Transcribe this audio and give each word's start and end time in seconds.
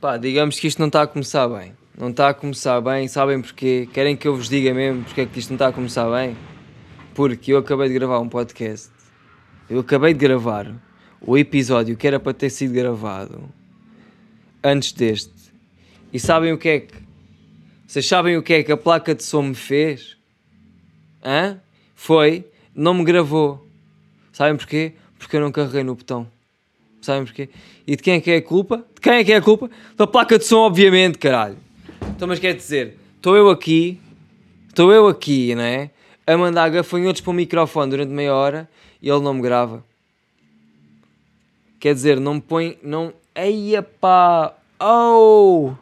Pá, 0.00 0.16
digamos 0.16 0.60
que 0.60 0.68
isto 0.68 0.78
não 0.78 0.86
está 0.86 1.02
a 1.02 1.06
começar 1.08 1.48
bem. 1.48 1.72
Não 1.98 2.10
está 2.10 2.28
a 2.28 2.34
começar 2.34 2.80
bem, 2.80 3.08
sabem 3.08 3.42
porquê? 3.42 3.88
Querem 3.92 4.16
que 4.16 4.28
eu 4.28 4.36
vos 4.36 4.48
diga 4.48 4.72
mesmo 4.72 5.02
porque 5.02 5.22
é 5.22 5.26
que 5.26 5.40
isto 5.40 5.48
não 5.48 5.56
está 5.56 5.66
a 5.66 5.72
começar 5.72 6.08
bem? 6.08 6.36
Porque 7.16 7.52
eu 7.52 7.58
acabei 7.58 7.88
de 7.88 7.94
gravar 7.94 8.20
um 8.20 8.28
podcast. 8.28 8.90
Eu 9.68 9.80
acabei 9.80 10.14
de 10.14 10.20
gravar 10.20 10.72
o 11.20 11.36
episódio 11.36 11.96
que 11.96 12.06
era 12.06 12.20
para 12.20 12.32
ter 12.32 12.48
sido 12.48 12.74
gravado 12.74 13.52
antes 14.62 14.92
deste. 14.92 15.34
E 16.12 16.20
sabem 16.20 16.52
o 16.52 16.58
que 16.58 16.68
é 16.68 16.80
que. 16.80 16.94
Vocês 17.84 18.06
sabem 18.06 18.36
o 18.36 18.42
que 18.42 18.52
é 18.52 18.62
que 18.62 18.70
a 18.70 18.76
placa 18.76 19.16
de 19.16 19.24
som 19.24 19.42
me 19.42 19.54
fez? 19.56 20.16
Hã? 21.24 21.60
Foi, 21.96 22.46
não 22.72 22.94
me 22.94 23.02
gravou. 23.02 23.68
Sabem 24.30 24.56
porquê? 24.56 24.92
Porque 25.18 25.36
eu 25.36 25.40
não 25.40 25.50
carreguei 25.50 25.82
no 25.82 25.96
botão. 25.96 26.30
Sabem 27.00 27.24
porquê? 27.24 27.48
E 27.86 27.96
de 27.96 28.02
quem 28.02 28.14
é 28.14 28.20
que 28.20 28.30
é 28.30 28.36
a 28.36 28.42
culpa? 28.42 28.84
De 28.94 29.00
quem 29.00 29.14
é 29.14 29.24
que 29.24 29.32
é 29.32 29.36
a 29.36 29.42
culpa? 29.42 29.70
Da 29.96 30.06
placa 30.06 30.38
de 30.38 30.44
som, 30.44 30.58
obviamente, 30.58 31.18
caralho. 31.18 31.56
Então, 32.10 32.26
mas 32.26 32.38
quer 32.38 32.54
dizer, 32.54 32.96
estou 33.16 33.36
eu 33.36 33.48
aqui, 33.50 34.00
estou 34.68 34.92
eu 34.92 35.06
aqui, 35.06 35.54
não 35.54 35.62
é? 35.62 35.90
A 36.26 36.36
mandar 36.36 36.68
gafanhotos 36.68 37.20
para 37.20 37.30
o 37.30 37.34
microfone 37.34 37.90
durante 37.90 38.10
meia 38.10 38.34
hora 38.34 38.68
e 39.00 39.08
ele 39.08 39.20
não 39.20 39.34
me 39.34 39.42
grava. 39.42 39.84
Quer 41.80 41.94
dizer, 41.94 42.18
não 42.18 42.34
me 42.34 42.40
põe. 42.40 42.76
Não. 42.82 43.12
Eia 43.34 43.82
pá! 43.82 44.52
Oh! 44.80 45.72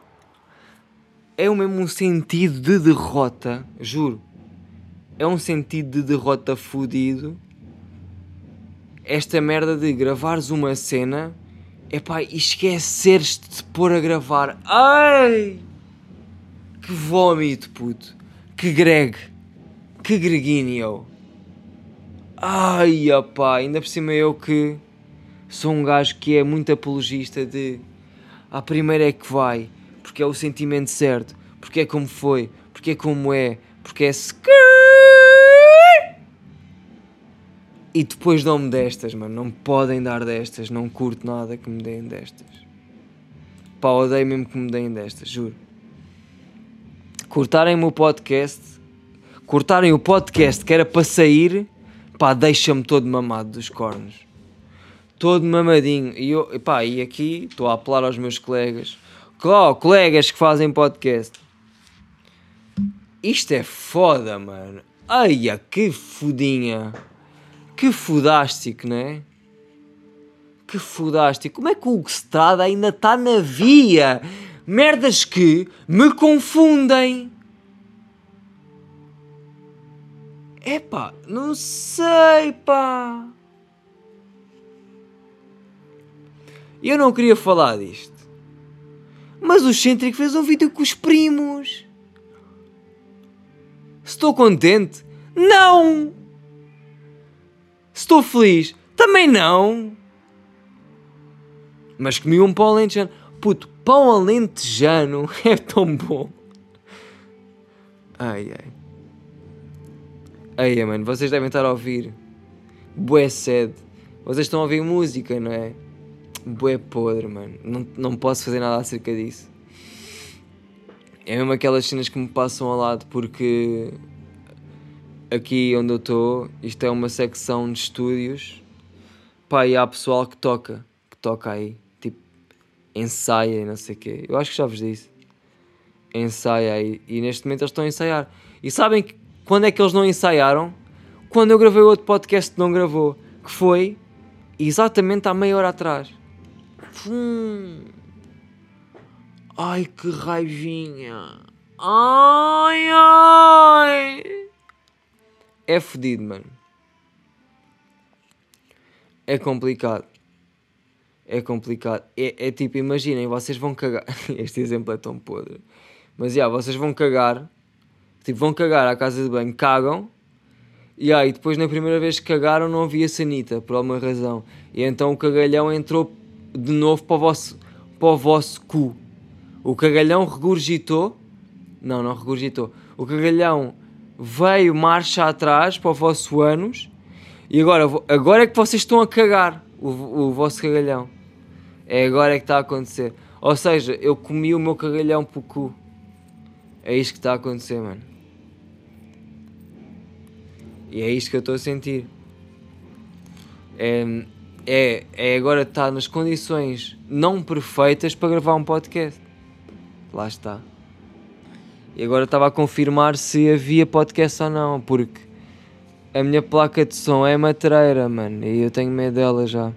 É 1.35 1.49
o 1.49 1.55
mesmo 1.55 1.81
um 1.81 1.87
sentido 1.87 2.59
de 2.59 2.79
derrota, 2.79 3.65
juro. 3.79 4.21
É 5.19 5.25
um 5.25 5.37
sentido 5.37 5.89
de 5.89 6.03
derrota 6.03 6.55
fudido 6.55 7.37
esta 9.07 9.39
merda 9.39 9.75
de 9.77 9.91
gravares 9.93 10.49
uma 10.49 10.75
cena 10.75 11.33
epá, 11.89 12.21
e 12.21 12.35
esqueceres 12.35 13.39
de 13.39 13.49
te 13.49 13.63
pôr 13.63 13.91
a 13.91 13.99
gravar. 13.99 14.57
Ai! 14.65 15.59
Que 16.81 16.91
vómito, 16.91 17.69
puto. 17.69 18.15
Que 18.55 18.71
greg. 18.71 19.15
Que 20.03 20.17
greguinho. 20.17 21.05
Ai, 22.35 23.11
opá, 23.11 23.57
ainda 23.57 23.81
por 23.81 23.87
cima 23.87 24.13
eu 24.13 24.33
que 24.33 24.77
sou 25.49 25.71
um 25.71 25.83
gajo 25.83 26.17
que 26.19 26.37
é 26.37 26.43
muito 26.43 26.71
apologista 26.71 27.45
de 27.45 27.79
a 28.51 28.61
primeira 28.61 29.05
é 29.05 29.11
que 29.11 29.31
vai, 29.31 29.69
porque 30.03 30.21
é 30.21 30.25
o 30.25 30.33
sentimento 30.33 30.89
certo, 30.89 31.35
porque 31.59 31.81
é 31.81 31.85
como 31.85 32.07
foi, 32.07 32.49
porque 32.71 32.91
é 32.91 32.95
como 32.95 33.33
é, 33.33 33.57
porque 33.83 34.05
é 34.05 34.13
E 37.97 38.03
depois 38.03 38.43
dão-me 38.43 38.69
destas, 38.69 39.15
mano. 39.15 39.33
Não 39.33 39.45
me 39.45 39.51
podem 39.51 40.03
dar 40.03 40.23
destas. 40.23 40.69
Não 40.69 40.87
curto 40.87 41.25
nada 41.25 41.57
que 41.57 41.67
me 41.67 41.81
deem 41.81 42.03
destas. 42.03 42.45
Pá, 43.81 43.89
odeio 43.89 44.23
mesmo 44.23 44.45
que 44.45 44.55
me 44.55 44.69
deem 44.69 44.93
destas, 44.93 45.27
juro. 45.27 45.55
Cortarem-me 47.27 47.83
o 47.85 47.91
podcast. 47.91 48.61
Cortarem 49.47 49.93
o 49.93 49.97
podcast 49.97 50.63
que 50.63 50.71
era 50.71 50.85
para 50.85 51.03
sair. 51.03 51.67
Pá, 52.19 52.35
deixa-me 52.35 52.83
todo 52.83 53.07
mamado 53.07 53.49
dos 53.49 53.67
cornos. 53.67 54.13
Todo 55.17 55.43
mamadinho. 55.43 56.15
E, 56.15 56.29
eu, 56.29 56.59
pá, 56.59 56.85
e 56.85 57.01
aqui 57.01 57.47
estou 57.49 57.67
a 57.67 57.73
apelar 57.73 58.03
aos 58.03 58.19
meus 58.19 58.37
colegas. 58.37 58.95
Oh, 59.43 59.73
colegas 59.73 60.29
que 60.29 60.37
fazem 60.37 60.71
podcast. 60.71 61.39
Isto 63.23 63.53
é 63.53 63.63
foda, 63.63 64.37
mano. 64.37 64.81
Ai, 65.07 65.59
que 65.71 65.91
fodinha. 65.91 66.93
Que 67.77 67.91
fodástico, 67.91 68.87
não 68.87 68.95
é? 68.95 69.21
Que 70.65 70.79
fodástico. 70.79 71.57
Como 71.57 71.69
é 71.69 71.75
que 71.75 71.87
o 71.87 71.93
Hugo 71.93 72.09
Strada 72.09 72.63
ainda 72.63 72.89
está 72.89 73.15
na 73.15 73.39
via? 73.39 74.19
Merdas 74.65 75.23
que 75.23 75.69
me 75.87 76.11
confundem. 76.11 77.31
Epá, 80.65 81.13
não 81.27 81.53
sei, 81.53 82.51
pá. 82.65 83.27
Eu 86.81 86.97
não 86.97 87.13
queria 87.13 87.35
falar 87.35 87.77
disto. 87.77 88.17
Mas 89.39 89.63
o 89.63 89.73
Centric 89.73 90.17
fez 90.17 90.33
um 90.33 90.41
vídeo 90.41 90.71
com 90.71 90.81
os 90.81 90.95
primos. 90.95 91.85
Estou 94.03 94.33
contente? 94.33 95.05
Não! 95.35 96.16
Estou 97.97 98.21
feliz? 98.21 98.75
Também 98.95 99.27
não. 99.27 99.91
Mas 101.97 102.19
comi 102.19 102.39
um 102.39 102.53
pão 102.53 102.67
alentejano. 102.67 103.09
Puto, 103.41 103.67
pão 103.83 104.11
alentejano 104.11 105.27
é 105.43 105.55
tão 105.57 105.95
bom. 105.95 106.29
Ai, 108.19 108.51
ai. 108.51 108.71
Ai, 110.57 110.85
mano, 110.85 111.03
vocês 111.03 111.31
devem 111.31 111.47
estar 111.47 111.65
a 111.65 111.71
ouvir. 111.71 112.13
Bué 112.95 113.29
sede. 113.29 113.73
Vocês 114.23 114.45
estão 114.45 114.59
a 114.59 114.63
ouvir 114.63 114.83
música, 114.83 115.39
não 115.39 115.51
é? 115.51 115.73
Bué 116.45 116.77
podre, 116.77 117.27
mano. 117.27 117.55
Não, 117.63 117.87
não 117.97 118.15
posso 118.15 118.45
fazer 118.45 118.59
nada 118.59 118.79
acerca 118.79 119.11
disso. 119.11 119.49
É 121.25 121.35
mesmo 121.35 121.51
aquelas 121.51 121.87
cenas 121.87 122.09
que 122.09 122.19
me 122.19 122.27
passam 122.27 122.67
ao 122.67 122.77
lado 122.77 123.07
porque 123.07 123.91
aqui 125.29 125.75
onde 125.77 125.93
eu 125.93 125.97
estou, 125.97 126.49
isto 126.63 126.83
é 126.83 126.89
uma 126.89 127.09
secção 127.09 127.71
de 127.71 127.79
estúdios, 127.79 128.61
pá, 129.47 129.65
e 129.65 129.75
há 129.75 129.85
pessoal 129.85 130.25
que 130.25 130.37
toca, 130.37 130.85
que 131.09 131.17
toca 131.17 131.51
aí, 131.51 131.77
tipo, 131.99 132.17
ensaia 132.95 133.61
e 133.61 133.65
não 133.65 133.75
sei 133.75 133.95
o 133.95 133.97
quê. 133.97 134.25
Eu 134.27 134.37
acho 134.37 134.51
que 134.51 134.57
já 134.57 134.65
vos 134.65 134.79
disse. 134.79 135.09
Ensaia 136.13 136.73
aí, 136.73 137.01
e 137.07 137.21
neste 137.21 137.45
momento 137.45 137.61
eles 137.61 137.71
estão 137.71 137.83
a 137.83 137.87
ensaiar. 137.87 138.31
E 138.63 138.71
sabem 138.71 139.03
que, 139.03 139.15
quando 139.45 139.65
é 139.65 139.71
que 139.71 139.81
eles 139.81 139.93
não 139.93 140.05
ensaiaram? 140.05 140.73
Quando 141.29 141.51
eu 141.51 141.59
gravei 141.59 141.81
outro 141.81 142.05
podcast 142.05 142.51
que 142.51 142.59
não 142.59 142.71
gravou, 142.71 143.15
que 143.43 143.51
foi 143.51 143.97
exatamente 144.57 145.27
há 145.27 145.33
meia 145.33 145.57
hora 145.57 145.69
atrás. 145.69 146.13
Hum. 147.07 147.83
Ai 149.57 149.85
que 149.85 150.09
raivinha! 150.09 151.41
Ai 151.79 152.89
ai! 152.91 154.36
É 155.67 155.79
fodido, 155.79 156.23
mano. 156.23 156.45
É 159.27 159.37
complicado. 159.37 160.05
É 161.27 161.41
complicado. 161.41 162.03
É, 162.15 162.47
é 162.47 162.51
tipo, 162.51 162.77
imaginem, 162.77 163.27
vocês 163.27 163.57
vão 163.57 163.75
cagar. 163.75 164.05
Este 164.37 164.61
exemplo 164.61 164.93
é 164.93 164.97
tão 164.97 165.19
podre. 165.19 165.59
Mas 166.17 166.33
já, 166.33 166.43
yeah, 166.43 166.55
vocês 166.55 166.75
vão 166.77 166.93
cagar. 166.93 167.49
Tipo, 168.23 168.39
vão 168.39 168.53
cagar 168.53 168.87
à 168.87 168.95
casa 168.95 169.21
de 169.21 169.29
banho, 169.29 169.53
cagam. 169.53 170.09
E 170.97 171.13
aí, 171.13 171.31
depois 171.33 171.57
na 171.57 171.67
primeira 171.67 171.99
vez 171.99 172.19
que 172.19 172.25
cagaram 172.25 172.67
não 172.67 172.83
havia 172.83 173.07
sanita, 173.07 173.61
por 173.61 173.75
alguma 173.75 173.99
razão. 173.99 174.43
E 174.73 174.81
então 174.83 175.11
o 175.11 175.17
cagalhão 175.17 175.71
entrou 175.71 176.11
de 176.57 176.71
novo 176.71 177.03
para 177.03 177.15
o 177.17 177.19
vosso, 177.19 177.59
para 177.99 178.07
o 178.07 178.17
vosso 178.17 178.61
cu. 178.61 178.95
O 179.63 179.75
cagalhão 179.75 180.25
regurgitou. 180.25 181.17
Não, 181.81 182.01
não 182.01 182.15
regurgitou. 182.15 182.73
O 182.95 183.05
cagalhão 183.05 183.75
veio 184.19 184.73
marcha 184.73 185.25
atrás 185.25 185.77
para 185.77 185.91
o 185.91 185.93
vosso 185.93 186.41
ânus 186.41 186.89
e 187.49 187.61
agora, 187.61 187.83
agora 188.07 188.43
é 188.43 188.47
que 188.47 188.55
vocês 188.55 188.81
estão 188.81 188.99
a 188.99 189.07
cagar 189.07 189.63
o, 189.79 189.89
o 189.89 190.33
vosso 190.33 190.61
cagalhão. 190.61 191.09
É 191.85 192.05
agora 192.05 192.35
é 192.35 192.39
que 192.39 192.43
está 192.43 192.57
a 192.57 192.59
acontecer. 192.59 193.13
Ou 193.39 193.55
seja, 193.55 193.93
eu 193.93 194.15
comi 194.15 194.53
o 194.53 194.59
meu 194.59 194.75
cagalhão 194.75 195.23
para 195.23 195.39
o 195.39 195.41
cu. 195.41 195.73
É 196.83 196.95
isto 196.95 197.13
que 197.13 197.19
está 197.19 197.31
a 197.31 197.35
acontecer, 197.35 197.79
mano. 197.79 198.01
E 200.91 201.01
é 201.01 201.09
isto 201.09 201.29
que 201.29 201.37
eu 201.37 201.39
estou 201.39 201.55
a 201.55 201.59
sentir. 201.59 202.05
É, 203.77 204.25
é, 204.65 205.05
é 205.13 205.37
agora 205.37 205.61
estar 205.61 205.91
nas 205.91 206.07
condições 206.07 206.97
não 207.07 207.41
perfeitas 207.41 208.13
para 208.13 208.29
gravar 208.29 208.55
um 208.55 208.63
podcast. 208.63 209.21
Lá 210.13 210.27
está. 210.27 210.59
E 211.97 212.03
agora 212.03 212.25
estava 212.25 212.45
a 212.45 212.51
confirmar 212.51 213.17
se 213.17 213.49
havia 213.49 213.83
podcast 213.83 214.43
ou 214.43 214.51
não, 214.51 214.79
porque 214.79 215.19
a 216.13 216.23
minha 216.23 216.43
placa 216.43 216.85
de 216.85 216.95
som 216.95 217.25
é 217.25 217.35
matreira, 217.35 218.07
mano, 218.07 218.45
e 218.45 218.61
eu 218.61 218.69
tenho 218.69 218.91
medo 218.91 219.15
dela 219.15 219.47
já. 219.47 219.73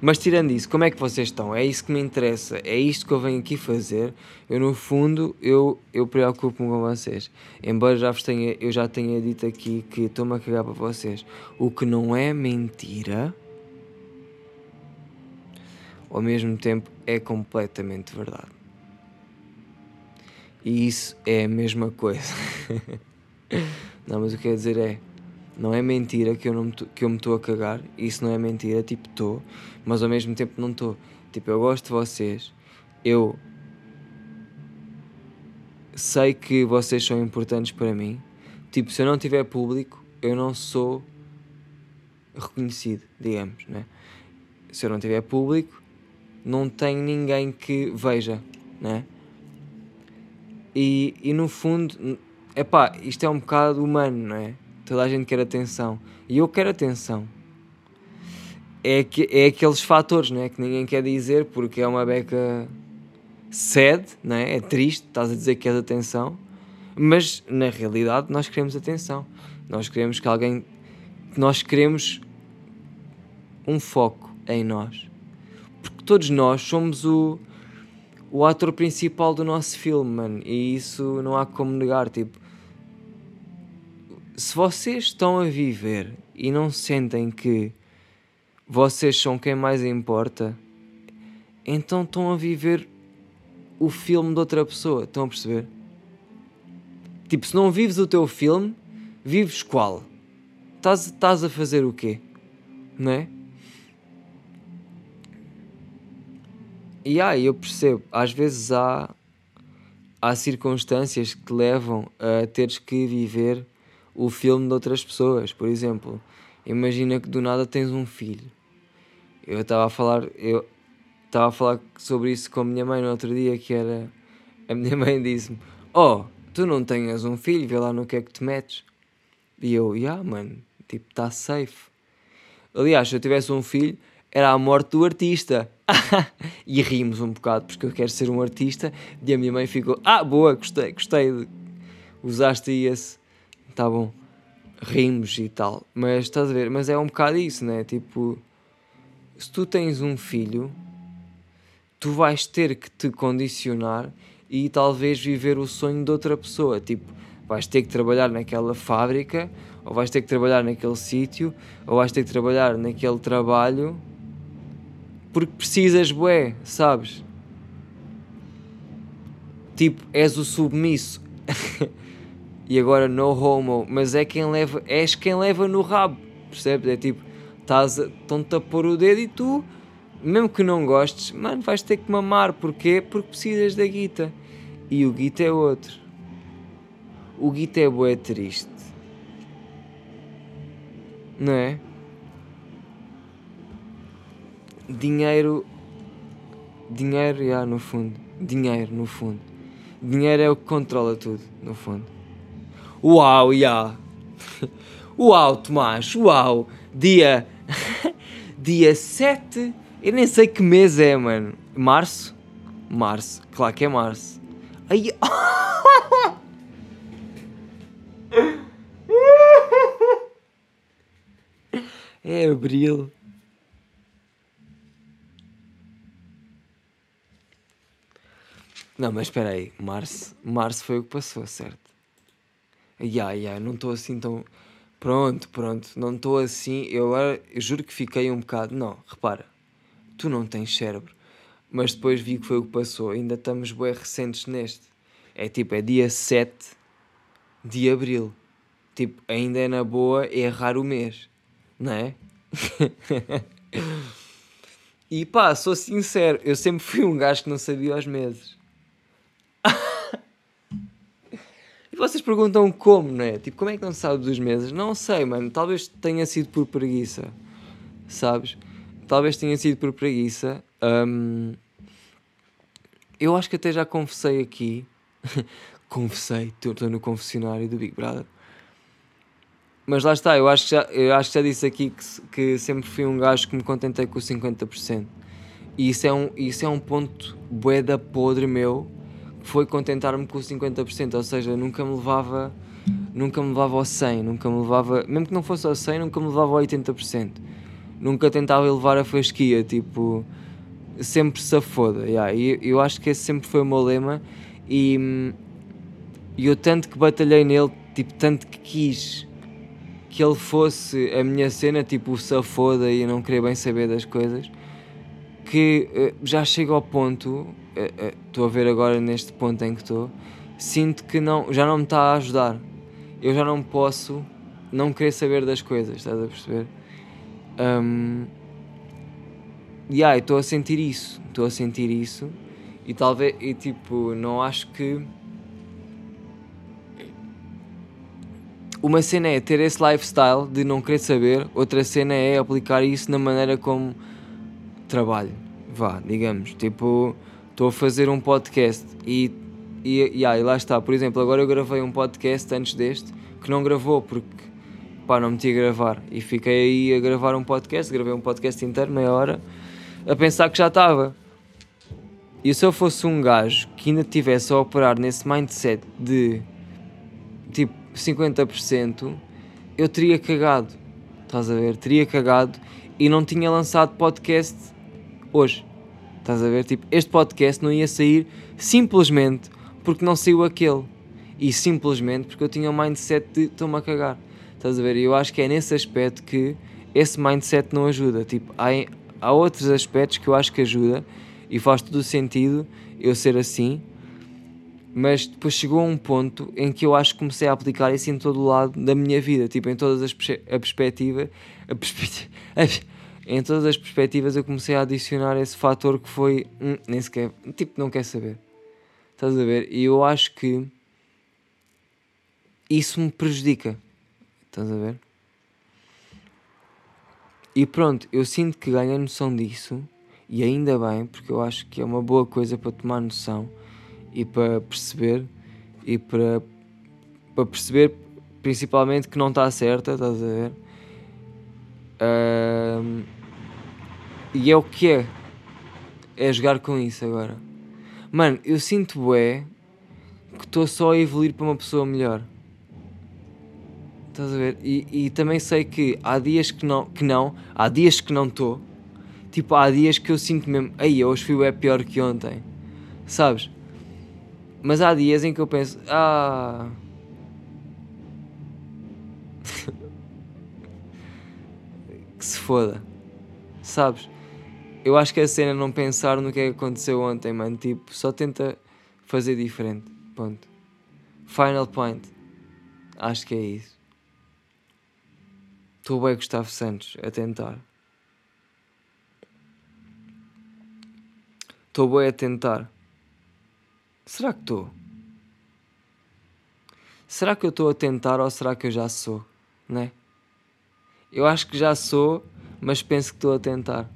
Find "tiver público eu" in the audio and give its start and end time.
39.18-40.34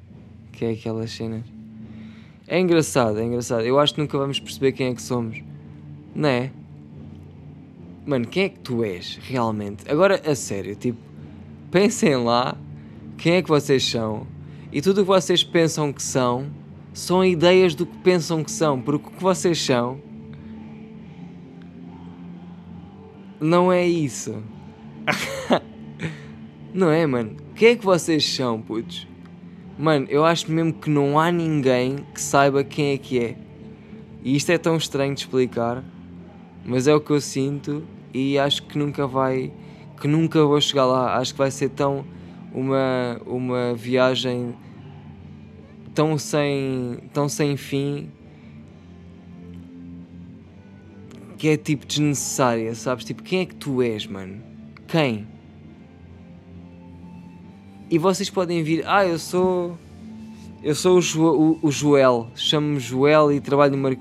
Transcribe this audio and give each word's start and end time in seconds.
Que 0.53 0.67
é 0.67 0.71
aquelas 0.73 1.11
cenas. 1.11 1.45
É 2.47 2.61
engraçado, 2.61 3.19
é 3.19 3.25
engraçado. 3.25 3.63
Eu 3.65 3.81
acho 3.81 3.95
que 3.95 4.01
nunca 4.01 4.19
vamos 4.19 4.39
perceber 4.39 4.73
quem 4.73 4.89
é 4.89 4.95
que 4.95 5.01
somos. 5.01 5.43
Não 6.15 6.29
é? 6.29 6.53
Mano, 8.05 8.27
quem 8.27 8.45
é 8.45 8.49
que 8.51 8.59
tu 8.61 8.85
és 8.85 9.19
realmente? 9.23 9.91
Agora, 9.91 10.21
a 10.31 10.35
sério, 10.35 10.77
tipo, 10.77 11.01
pensem 11.71 12.15
lá 12.17 12.57
quem 13.17 13.37
é 13.37 13.43
que 13.43 13.49
vocês 13.49 13.83
são 13.83 14.27
e 14.71 14.83
tudo 14.83 14.99
o 14.99 15.05
que 15.05 15.09
vocês 15.09 15.43
pensam 15.43 15.93
que 15.93 16.03
são 16.03 16.47
são 16.93 17.25
ideias 17.25 17.75
do 17.75 17.87
que 17.87 17.97
pensam 17.99 18.45
que 18.45 18.51
são, 18.51 18.81
porque 18.81 19.09
o 19.09 19.11
que 19.11 19.23
vocês 19.23 19.61
são 19.61 20.01
não 23.41 23.73
é 23.73 23.87
isso. 23.87 24.43
não 26.77 26.91
é, 26.91 27.07
mano? 27.07 27.37
Quem 27.55 27.69
é 27.71 27.77
que 27.77 27.85
vocês 27.85 28.25
são, 28.25 28.61
putos? 28.61 29.09
Mano, 29.79 30.07
eu 30.09 30.25
acho 30.25 30.51
mesmo 30.51 30.73
que 30.73 30.91
não 30.91 31.19
há 31.19 31.31
ninguém 31.33 31.97
que 32.15 32.21
saiba 32.21 32.63
quem 32.63 32.93
é 32.93 32.99
que 32.99 33.19
é. 33.19 33.37
E 34.23 34.37
isto 34.37 34.51
é 34.51 34.59
tão 34.59 34.77
estranho 34.77 35.15
de 35.15 35.21
explicar, 35.21 35.83
mas 36.65 36.87
é 36.87 36.95
o 36.95 37.01
que 37.01 37.11
eu 37.11 37.21
sinto 37.21 37.83
e 38.13 38.39
acho 38.39 38.63
que 38.65 38.79
nunca 38.79 39.07
vai, 39.07 39.53
que 40.01 40.09
nunca 40.09 40.45
vou 40.45 40.61
chegar 40.61 40.87
lá. 40.87 41.17
Acho 41.17 41.33
que 41.33 41.39
vai 41.39 41.51
ser 41.51 41.71
tão 41.71 42.05
uma 42.53 43.21
uma 43.27 43.75
viagem 43.75 44.55
tão 45.95 46.19
sem, 46.19 46.99
tão 47.13 47.27
sem 47.27 47.57
fim 47.57 48.11
que 51.39 51.49
é 51.49 51.57
tipo 51.57 51.87
desnecessária, 51.87 52.75
sabes? 52.75 53.05
Tipo, 53.05 53.23
quem 53.23 53.41
é 53.41 53.47
que 53.47 53.55
tu 53.55 53.83
és, 53.83 54.07
mano? 54.07 54.43
Quem? 54.87 55.27
E 57.91 57.99
vocês 57.99 58.29
podem 58.31 58.63
vir, 58.63 58.85
ah, 58.87 59.07
eu 59.07 59.19
sou. 59.19 59.79
Eu 60.63 60.75
sou 60.75 60.99
o, 60.99 61.01
jo, 61.01 61.23
o, 61.23 61.59
o 61.63 61.71
Joel, 61.71 62.29
chamo-me 62.35 62.81
Joel 62.81 63.33
e 63.33 63.41
trabalho 63.41 63.77
numa, 63.77 63.97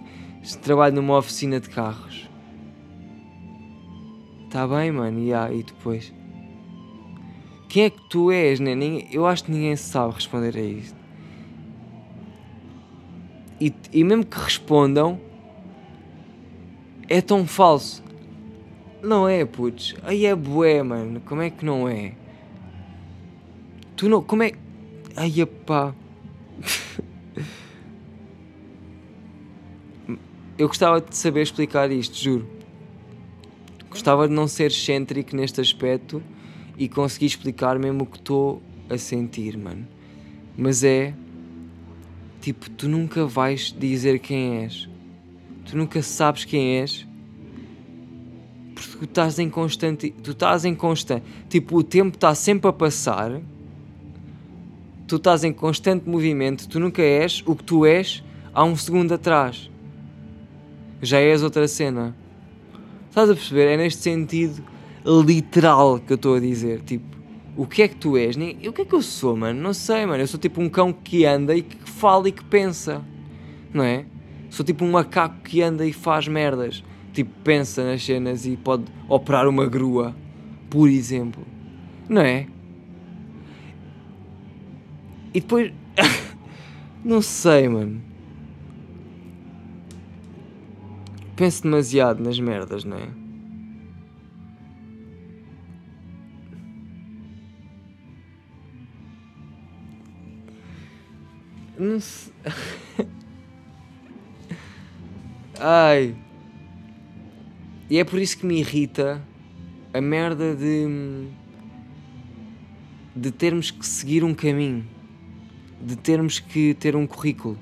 trabalho 0.63 0.96
numa 0.96 1.18
oficina 1.18 1.60
de 1.60 1.70
carros. 1.70 2.27
Tá 4.50 4.68
bem, 4.68 4.92
mano, 4.92 5.20
e, 5.20 5.34
ah, 5.34 5.51
e 5.51 5.62
depois? 5.62 6.12
Quem 7.70 7.84
é 7.84 7.89
que 7.89 8.01
tu 8.10 8.32
és, 8.32 8.60
né? 8.60 8.72
Eu 9.12 9.27
acho 9.27 9.44
que 9.44 9.51
ninguém 9.51 9.75
sabe 9.75 10.13
responder 10.13 10.58
a 10.58 10.62
isto 10.62 11.06
e, 13.60 13.74
e 13.94 14.04
mesmo 14.04 14.25
que 14.25 14.38
respondam, 14.38 15.20
é 17.08 17.22
tão 17.22 17.46
falso. 17.46 18.04
Não 19.01 19.27
é, 19.27 19.46
putz. 19.46 19.96
Aí 20.04 20.25
é 20.25 20.36
bué, 20.36 20.82
mano. 20.82 21.22
Como 21.22 21.42
é 21.42 21.50
que 21.50 21.63
não 21.63 21.88
é? 21.88 22.13
Tu 23.96 24.10
não. 24.10 24.22
Como 24.22 24.44
é. 24.44 24.52
Ai, 25.16 25.34
pá. 25.66 25.94
Eu 30.58 30.68
gostava 30.68 31.02
de 31.02 31.16
saber 31.16 31.42
explicar 31.42 31.92
isto, 31.92 32.18
juro. 32.18 32.48
Gostava 33.90 34.28
de 34.28 34.34
não 34.34 34.48
ser 34.48 34.68
excêntrico 34.68 35.36
neste 35.36 35.60
aspecto 35.60 36.24
e 36.78 36.88
conseguir 36.88 37.25
explicar 37.25 37.78
mesmo 37.78 38.04
o 38.04 38.06
que 38.06 38.18
estou 38.18 38.62
a 38.90 38.98
sentir, 38.98 39.58
mano. 39.58 39.88
Mas 40.58 40.84
é 40.84 41.14
Tipo, 42.46 42.70
tu 42.70 42.88
nunca 42.88 43.25
vais 43.25 43.75
dizer 43.75 44.20
quem 44.20 44.58
és. 44.58 44.88
Tu 45.66 45.75
nunca 45.75 46.00
sabes 46.04 46.46
quem 46.46 46.80
és. 46.80 47.08
Porque 48.75 48.98
tu 49.00 49.06
estás 49.06 49.40
em 49.40 49.50
constante. 49.50 50.12
Tu 50.22 50.30
estás 50.30 50.64
em 50.64 50.75
constante. 50.75 51.25
Tipo, 51.50 51.78
o 51.78 51.84
tempo 51.84 52.16
está 52.16 52.36
sempre 52.36 52.70
a 52.70 52.72
passar. 52.72 53.42
Tu 55.08 55.18
estás 55.18 55.44
em 55.44 55.54
constante 55.54 56.10
movimento. 56.10 56.68
Tu 56.68 56.80
nunca 56.80 57.02
és 57.02 57.44
o 57.46 57.56
que 57.56 57.64
tu 57.64 57.86
és 57.86 58.24
há 58.54 58.64
um 58.64 58.76
segundo 58.76 59.14
atrás. 59.14 59.70
Já 61.02 61.20
és 61.20 61.44
outra 61.44 61.68
cena. 61.68 62.16
Estás 63.10 63.30
a 63.30 63.36
perceber? 63.36 63.68
É 63.68 63.78
neste 63.78 64.02
sentido 64.02 64.64
literal 65.06 66.00
que 66.00 66.14
eu 66.14 66.16
estou 66.16 66.36
a 66.36 66.40
dizer. 66.40 66.82
Tipo, 66.82 67.06
o 67.56 67.68
que 67.68 67.84
é 67.84 67.88
que 67.88 67.96
tu 67.96 68.18
és? 68.18 68.36
Nem, 68.36 68.58
o 68.68 68.74
que 68.74 68.82
é 68.82 68.86
que 68.86 68.96
eu 68.96 69.02
sou, 69.02 69.38
mano? 69.38 69.62
Não 69.62 69.74
sei, 69.74 70.08
mano. 70.08 70.24
Eu 70.24 70.28
sou 70.28 70.40
tipo 70.40 70.60
um 70.60 70.68
cão 70.68 70.92
que 70.92 71.24
anda 71.24 71.56
e 71.56 71.62
que 71.62 71.90
fala 71.90 72.28
e 72.28 72.32
que 72.32 72.44
pensa. 72.44 73.04
Não 73.72 73.84
é? 73.84 74.06
Sou 74.50 74.66
tipo 74.66 74.84
um 74.84 74.92
macaco 74.92 75.42
que 75.44 75.62
anda 75.62 75.86
e 75.86 75.94
faz 75.94 76.28
merdas. 76.28 76.84
Tipo, 77.14 77.30
pensa 77.44 77.84
nas 77.84 78.04
cenas 78.04 78.46
e 78.46 78.58
pode 78.58 78.86
operar 79.08 79.48
uma 79.48 79.68
grua, 79.68 80.16
por 80.70 80.90
exemplo. 80.90 81.44
Não 82.10 82.22
é? 82.22 82.48
E 85.36 85.42
depois. 85.42 85.74
não 87.04 87.22
sei, 87.22 87.68
mano. 87.68 88.01
Penso 91.36 91.63
demasiado 91.63 92.24
nas 92.24 92.39
merdas, 92.39 92.86
não 92.86 92.96
é? 92.96 93.10
Não 101.77 102.00
sei. 102.00 102.34
Ai. 105.60 106.15
E 107.89 107.98
é 107.98 108.06
por 108.06 108.20
isso 108.20 108.38
que 108.38 108.46
me 108.46 108.58
irrita 108.58 109.22
a 109.94 110.00
merda 110.00 110.56
de. 110.56 111.27
de 113.13 113.32
termos 113.32 113.70
que 113.70 113.86
seguir 113.86 114.24
um 114.24 114.34
caminho. 114.34 114.95
De 115.86 115.96
termos 115.96 116.39
que 116.39 116.74
ter 116.74 116.96
um 116.96 117.06
currículo. 117.06 117.58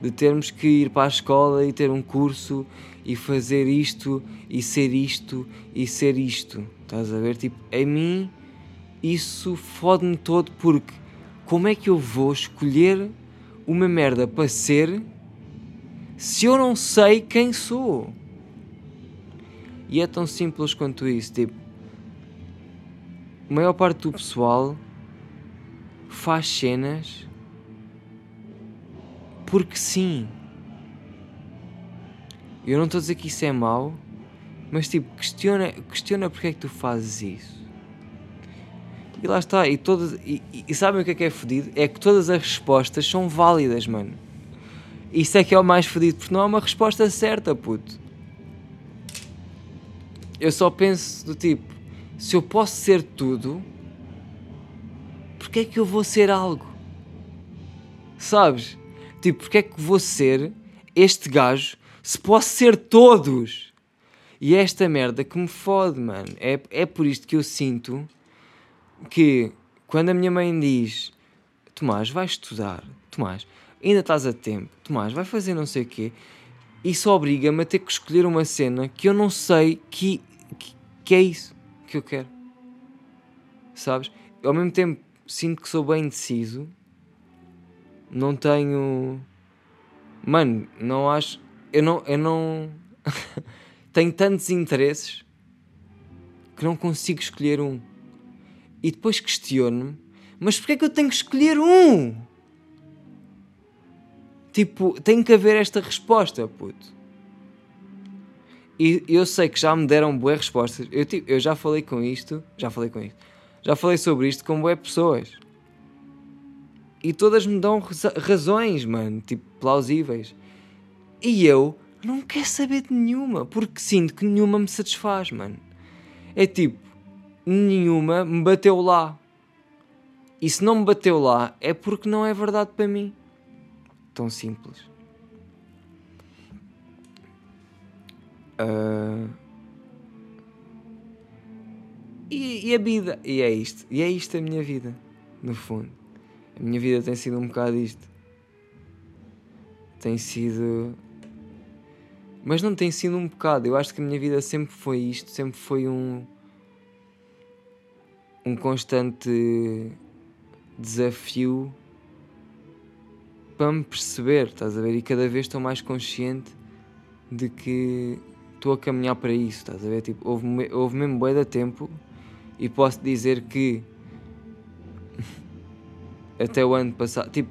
De 0.00 0.10
termos 0.10 0.50
que 0.50 0.66
ir 0.66 0.90
para 0.90 1.04
a 1.04 1.08
escola 1.08 1.64
e 1.64 1.72
ter 1.72 1.90
um 1.90 2.02
curso 2.02 2.66
e 3.04 3.16
fazer 3.16 3.66
isto 3.66 4.22
e 4.48 4.62
ser 4.62 4.92
isto 4.92 5.46
e 5.74 5.86
ser 5.86 6.18
isto. 6.18 6.66
Estás 6.82 7.12
a 7.12 7.18
ver? 7.18 7.36
Tipo, 7.36 7.56
a 7.72 7.86
mim 7.86 8.30
isso 9.02 9.56
fode-me 9.56 10.16
todo 10.16 10.52
porque 10.52 10.92
como 11.46 11.66
é 11.66 11.74
que 11.74 11.90
eu 11.90 11.98
vou 11.98 12.32
escolher 12.32 13.10
uma 13.66 13.88
merda 13.88 14.26
para 14.26 14.48
ser 14.48 15.02
se 16.16 16.46
eu 16.46 16.56
não 16.56 16.76
sei 16.76 17.20
quem 17.20 17.52
sou? 17.52 18.12
E 19.88 20.00
é 20.00 20.06
tão 20.06 20.26
simples 20.26 20.72
quanto 20.72 21.06
isso. 21.06 21.32
Tipo, 21.32 21.52
a 23.50 23.52
maior 23.52 23.72
parte 23.72 24.02
do 24.02 24.12
pessoal 24.12 24.76
faz 26.08 26.46
cenas 26.48 27.26
porque 29.52 29.76
sim. 29.76 30.26
Eu 32.66 32.78
não 32.78 32.86
estou 32.86 32.96
a 32.96 33.02
dizer 33.02 33.16
que 33.16 33.28
isso 33.28 33.44
é 33.44 33.52
mau, 33.52 33.92
mas 34.70 34.88
tipo, 34.88 35.14
questiona, 35.14 35.72
questiona 35.90 36.30
porque 36.30 36.46
é 36.46 36.52
que 36.54 36.60
tu 36.60 36.70
fazes 36.70 37.20
isso. 37.20 37.62
E 39.22 39.26
lá 39.26 39.38
está, 39.38 39.68
e, 39.68 39.76
todas, 39.76 40.14
e, 40.24 40.42
e 40.66 40.74
sabem 40.74 41.02
o 41.02 41.04
que 41.04 41.10
é 41.10 41.14
que 41.14 41.24
é 41.24 41.28
fodido? 41.28 41.70
É 41.76 41.86
que 41.86 42.00
todas 42.00 42.30
as 42.30 42.40
respostas 42.40 43.06
são 43.06 43.28
válidas, 43.28 43.86
mano. 43.86 44.14
Isso 45.12 45.36
é 45.36 45.44
que 45.44 45.54
é 45.54 45.58
o 45.58 45.62
mais 45.62 45.84
fodido, 45.84 46.16
porque 46.16 46.32
não 46.32 46.40
há 46.40 46.46
uma 46.46 46.58
resposta 46.58 47.10
certa, 47.10 47.54
puto. 47.54 48.00
Eu 50.40 50.50
só 50.50 50.70
penso 50.70 51.26
do 51.26 51.34
tipo, 51.34 51.74
se 52.16 52.34
eu 52.34 52.40
posso 52.40 52.74
ser 52.76 53.02
tudo, 53.02 53.62
porque 55.38 55.60
é 55.60 55.64
que 55.66 55.78
eu 55.78 55.84
vou 55.84 56.02
ser 56.02 56.30
algo? 56.30 56.66
Sabes? 58.16 58.80
Tipo, 59.22 59.38
porque 59.38 59.58
é 59.58 59.62
que 59.62 59.80
vou 59.80 60.00
ser 60.00 60.52
este 60.94 61.28
gajo 61.28 61.76
se 62.02 62.18
posso 62.18 62.48
ser 62.48 62.76
todos? 62.76 63.72
E 64.40 64.56
é 64.56 64.60
esta 64.60 64.88
merda 64.88 65.22
que 65.22 65.38
me 65.38 65.46
fode, 65.46 66.00
mano. 66.00 66.34
É, 66.40 66.58
é 66.68 66.84
por 66.84 67.06
isto 67.06 67.28
que 67.28 67.36
eu 67.36 67.44
sinto 67.44 68.06
que 69.08 69.52
quando 69.86 70.08
a 70.08 70.14
minha 70.14 70.30
mãe 70.30 70.58
diz 70.58 71.12
Tomás, 71.72 72.10
vai 72.10 72.24
estudar, 72.24 72.82
Tomás, 73.10 73.46
ainda 73.82 74.00
estás 74.00 74.26
a 74.26 74.32
tempo, 74.32 74.68
Tomás, 74.82 75.12
vai 75.12 75.24
fazer 75.24 75.54
não 75.54 75.66
sei 75.66 75.82
o 75.82 75.86
quê, 75.86 76.12
isso 76.84 77.08
obriga-me 77.08 77.62
a 77.62 77.64
ter 77.64 77.78
que 77.78 77.92
escolher 77.92 78.26
uma 78.26 78.44
cena 78.44 78.88
que 78.88 79.08
eu 79.08 79.14
não 79.14 79.30
sei 79.30 79.80
que, 79.88 80.20
que, 80.58 80.74
que 81.04 81.14
é 81.14 81.22
isso 81.22 81.54
que 81.86 81.96
eu 81.96 82.02
quero. 82.02 82.28
Sabes? 83.74 84.10
Ao 84.42 84.52
mesmo 84.52 84.72
tempo 84.72 85.00
sinto 85.24 85.62
que 85.62 85.68
sou 85.68 85.84
bem 85.84 86.08
deciso, 86.08 86.68
não 88.12 88.36
tenho. 88.36 89.20
Mano, 90.24 90.68
não 90.78 91.10
acho. 91.10 91.40
Eu 91.72 91.82
não. 91.82 92.02
Eu 92.06 92.18
não. 92.18 92.70
tenho 93.92 94.12
tantos 94.12 94.50
interesses 94.50 95.24
que 96.56 96.64
não 96.64 96.76
consigo 96.76 97.20
escolher 97.20 97.60
um 97.60 97.80
e 98.82 98.90
depois 98.90 99.20
questiono-me: 99.20 99.96
mas 100.38 100.58
porquê 100.58 100.72
é 100.72 100.76
que 100.76 100.84
eu 100.84 100.90
tenho 100.90 101.08
que 101.08 101.14
escolher 101.14 101.58
um? 101.58 102.14
Tipo, 104.52 105.00
tem 105.00 105.22
que 105.22 105.32
haver 105.32 105.56
esta 105.56 105.80
resposta, 105.80 106.46
puto. 106.46 106.92
E 108.78 109.02
eu 109.08 109.24
sei 109.24 109.48
que 109.48 109.58
já 109.58 109.74
me 109.74 109.86
deram 109.86 110.16
boas 110.16 110.38
respostas. 110.38 110.88
Eu, 110.90 111.04
tipo, 111.06 111.30
eu 111.30 111.38
já 111.38 111.54
falei 111.54 111.82
com 111.82 112.02
isto, 112.02 112.42
já 112.56 112.68
falei 112.68 112.90
com 112.90 113.00
isto, 113.00 113.16
já 113.62 113.76
falei 113.76 113.96
sobre 113.96 114.28
isto 114.28 114.44
com 114.44 114.60
boas 114.60 114.78
pessoas. 114.78 115.32
E 117.02 117.12
todas 117.12 117.46
me 117.46 117.58
dão 117.58 117.82
razões, 118.16 118.84
mano, 118.84 119.20
tipo, 119.20 119.42
plausíveis. 119.58 120.34
E 121.20 121.44
eu 121.44 121.76
não 122.04 122.20
quero 122.20 122.46
saber 122.46 122.82
de 122.82 122.92
nenhuma, 122.92 123.44
porque 123.44 123.80
sinto 123.80 124.14
que 124.14 124.24
nenhuma 124.24 124.58
me 124.58 124.68
satisfaz, 124.68 125.30
mano. 125.30 125.56
É 126.34 126.46
tipo, 126.46 126.78
nenhuma 127.44 128.24
me 128.24 128.42
bateu 128.42 128.80
lá. 128.80 129.18
E 130.40 130.50
se 130.50 130.64
não 130.64 130.76
me 130.76 130.84
bateu 130.84 131.20
lá, 131.20 131.56
é 131.60 131.72
porque 131.72 132.08
não 132.08 132.26
é 132.26 132.34
verdade 132.34 132.70
para 132.76 132.88
mim. 132.88 133.12
Tão 134.14 134.28
simples. 134.28 134.80
Uh... 138.60 139.28
E, 142.30 142.70
e, 142.70 142.74
a 142.74 142.78
vida. 142.78 143.18
E 143.22 143.42
é 143.42 143.50
isto. 143.50 143.86
E 143.90 144.02
é 144.02 144.08
isto 144.08 144.36
a 144.36 144.40
minha 144.40 144.62
vida. 144.62 144.96
No 145.42 145.54
fundo. 145.54 146.01
A 146.58 146.62
minha 146.62 146.80
vida 146.80 147.02
tem 147.02 147.14
sido 147.14 147.38
um 147.38 147.46
bocado 147.46 147.76
isto. 147.76 148.08
Tem 150.00 150.18
sido. 150.18 150.94
Mas 152.44 152.62
não 152.62 152.74
tem 152.74 152.90
sido 152.90 153.16
um 153.16 153.28
bocado. 153.28 153.66
Eu 153.66 153.76
acho 153.76 153.94
que 153.94 154.00
a 154.00 154.04
minha 154.04 154.18
vida 154.18 154.40
sempre 154.40 154.74
foi 154.74 154.98
isto. 154.98 155.30
Sempre 155.30 155.58
foi 155.58 155.88
um 155.88 156.26
um 158.44 158.56
constante 158.56 159.92
desafio 160.76 161.72
para 163.56 163.70
me 163.70 163.84
perceber, 163.84 164.48
estás 164.48 164.76
a 164.76 164.80
ver? 164.80 164.96
E 164.96 165.02
cada 165.02 165.28
vez 165.28 165.46
estou 165.46 165.60
mais 165.60 165.80
consciente 165.80 166.50
de 167.30 167.48
que 167.48 168.18
estou 168.54 168.72
a 168.72 168.78
caminhar 168.78 169.14
para 169.16 169.32
isso, 169.32 169.58
estás 169.58 169.84
a 169.84 169.88
ver? 169.88 170.02
Tipo, 170.02 170.28
houve, 170.28 170.72
houve 170.72 170.96
mesmo 170.96 171.18
bué 171.18 171.32
de 171.32 171.44
tempo 171.44 171.88
e 172.58 172.68
posso 172.68 173.00
dizer 173.00 173.42
que 173.42 173.82
até 176.42 176.64
o 176.64 176.74
ano 176.74 176.92
passado, 176.92 177.30
tipo, 177.30 177.50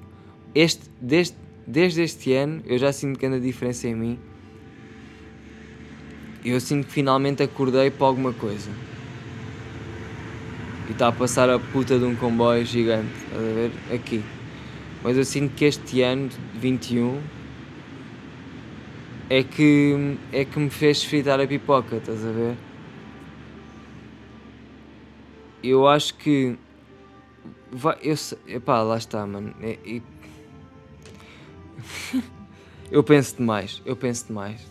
este, 0.54 0.90
desde, 1.00 1.36
desde 1.66 2.04
este 2.04 2.34
ano 2.34 2.62
eu 2.66 2.78
já 2.78 2.92
sinto 2.92 3.20
grande 3.20 3.40
diferença 3.40 3.88
em 3.88 3.96
mim. 3.96 4.20
Eu 6.44 6.60
sinto 6.60 6.88
que 6.88 6.94
finalmente 6.94 7.44
acordei 7.44 7.92
para 7.92 8.08
alguma 8.08 8.34
coisa 8.34 8.70
e 10.90 10.92
está 10.92 11.08
a 11.08 11.12
passar 11.12 11.50
a 11.50 11.58
puta 11.58 11.98
de 11.98 12.04
um 12.04 12.16
comboio 12.16 12.66
gigante, 12.66 13.14
estás 13.24 13.42
a 13.42 13.54
ver? 13.54 13.72
Aqui. 13.94 14.24
Mas 15.04 15.16
eu 15.16 15.24
sinto 15.24 15.56
que 15.56 15.66
este 15.66 16.02
ano, 16.02 16.30
21, 16.56 17.20
é 19.30 19.44
que, 19.44 20.18
é 20.34 20.44
que 20.44 20.60
me 20.60 20.70
fez 20.70 21.04
fritar 21.04 21.40
a 21.40 21.48
pipoca, 21.48 21.96
estás 21.96 22.26
a 22.26 22.32
ver? 22.32 22.58
Eu 25.64 25.88
acho 25.88 26.16
que. 26.16 26.58
Vai, 27.72 27.98
eu 28.04 28.16
epá, 28.48 28.82
lá 28.82 28.98
está, 28.98 29.26
mano. 29.26 29.56
É, 29.62 29.80
é... 29.86 30.02
eu 32.92 33.04
penso 33.04 33.38
demais, 33.38 33.82
eu 33.86 33.96
penso 33.96 34.28
demais. 34.28 34.70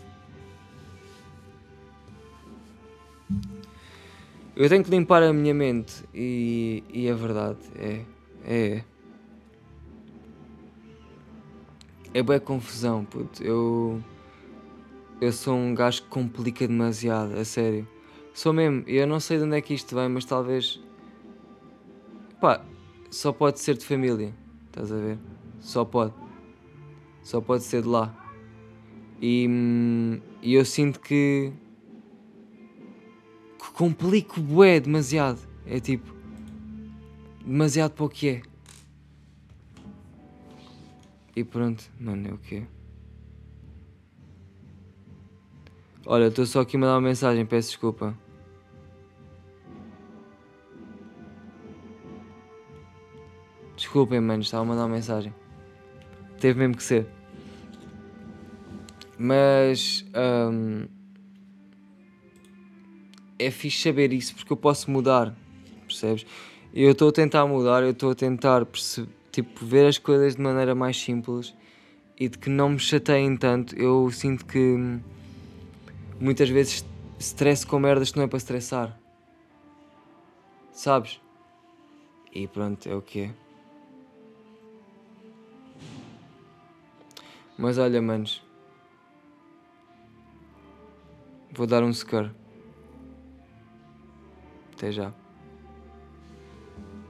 Eu 4.55 4.69
tenho 4.69 4.83
que 4.83 4.91
limpar 4.91 5.23
a 5.23 5.33
minha 5.33 5.53
mente 5.53 6.03
e, 6.13 6.83
e 6.93 7.07
é 7.07 7.13
verdade, 7.13 7.59
é. 7.75 8.01
É. 8.45 8.83
É 12.13 12.21
boa 12.21 12.39
confusão, 12.39 13.05
puto. 13.05 13.41
Eu. 13.41 14.03
Eu 15.19 15.31
sou 15.31 15.55
um 15.55 15.73
gajo 15.73 16.03
que 16.03 16.09
complica 16.09 16.67
demasiado, 16.67 17.37
a 17.37 17.45
sério. 17.45 17.87
Sou 18.33 18.53
mesmo, 18.53 18.83
eu 18.87 19.07
não 19.07 19.19
sei 19.19 19.37
de 19.37 19.43
onde 19.43 19.57
é 19.57 19.61
que 19.61 19.73
isto 19.73 19.95
vem, 19.95 20.09
mas 20.09 20.25
talvez. 20.25 20.79
Pá, 22.39 22.63
só 23.11 23.33
pode 23.33 23.59
ser 23.59 23.77
de 23.77 23.85
família, 23.85 24.33
estás 24.67 24.91
a 24.91 24.95
ver? 24.95 25.19
Só 25.59 25.83
pode. 25.85 26.13
Só 27.21 27.41
pode 27.41 27.63
ser 27.63 27.83
de 27.83 27.89
lá. 27.89 28.15
E, 29.21 29.45
hum, 29.47 30.19
e 30.41 30.55
eu 30.55 30.65
sinto 30.65 30.99
que 30.99 31.53
complico 33.73 34.39
bué 34.39 34.79
demasiado. 34.79 35.39
É 35.65 35.79
tipo. 35.79 36.15
demasiado 37.45 37.91
para 37.91 38.05
o 38.05 38.09
que 38.09 38.29
é. 38.29 38.41
E 41.35 41.43
pronto, 41.43 41.83
mano, 41.99 42.29
é 42.29 42.33
o 42.33 42.37
que 42.37 42.55
é. 42.55 42.67
Olha, 46.05 46.27
estou 46.27 46.45
só 46.45 46.61
aqui 46.61 46.77
a 46.77 46.79
mandar 46.79 46.93
uma 46.93 47.01
mensagem, 47.01 47.45
peço 47.45 47.69
desculpa. 47.69 48.17
Desculpem, 53.91 54.21
mano, 54.21 54.41
estava 54.41 54.63
a 54.63 54.65
mandar 54.65 54.85
uma 54.85 54.95
mensagem. 54.95 55.35
Teve 56.39 56.57
mesmo 56.59 56.77
que 56.77 56.83
ser. 56.83 57.05
Mas. 59.17 60.05
hum, 60.15 60.87
é 63.37 63.51
fixe 63.51 63.81
saber 63.83 64.13
isso 64.13 64.33
porque 64.33 64.53
eu 64.53 64.55
posso 64.55 64.89
mudar, 64.89 65.35
percebes? 65.85 66.25
Eu 66.73 66.93
estou 66.93 67.09
a 67.09 67.11
tentar 67.11 67.45
mudar, 67.45 67.83
eu 67.83 67.91
estou 67.91 68.11
a 68.11 68.15
tentar 68.15 68.65
tipo, 69.29 69.65
ver 69.65 69.87
as 69.87 69.97
coisas 69.97 70.37
de 70.37 70.41
maneira 70.41 70.73
mais 70.73 70.95
simples 70.95 71.53
e 72.17 72.29
de 72.29 72.37
que 72.37 72.49
não 72.49 72.69
me 72.69 72.79
chateiem 72.79 73.35
tanto. 73.35 73.75
Eu 73.75 74.09
sinto 74.09 74.45
que 74.45 74.57
hum, 74.57 75.01
muitas 76.17 76.47
vezes 76.47 76.85
stress 77.19 77.67
com 77.67 77.77
merdas 77.77 78.09
que 78.09 78.15
não 78.15 78.23
é 78.23 78.27
para 78.27 78.37
estressar, 78.37 78.97
sabes? 80.71 81.19
E 82.31 82.47
pronto, 82.47 82.87
é 82.87 82.95
o 82.95 83.01
que 83.01 83.19
é. 83.23 83.40
Mas 87.61 87.77
olha, 87.77 88.01
manos, 88.01 88.41
vou 91.53 91.67
dar 91.67 91.83
um 91.83 91.93
scare. 91.93 92.31
Até 94.73 94.91
já. 94.91 95.20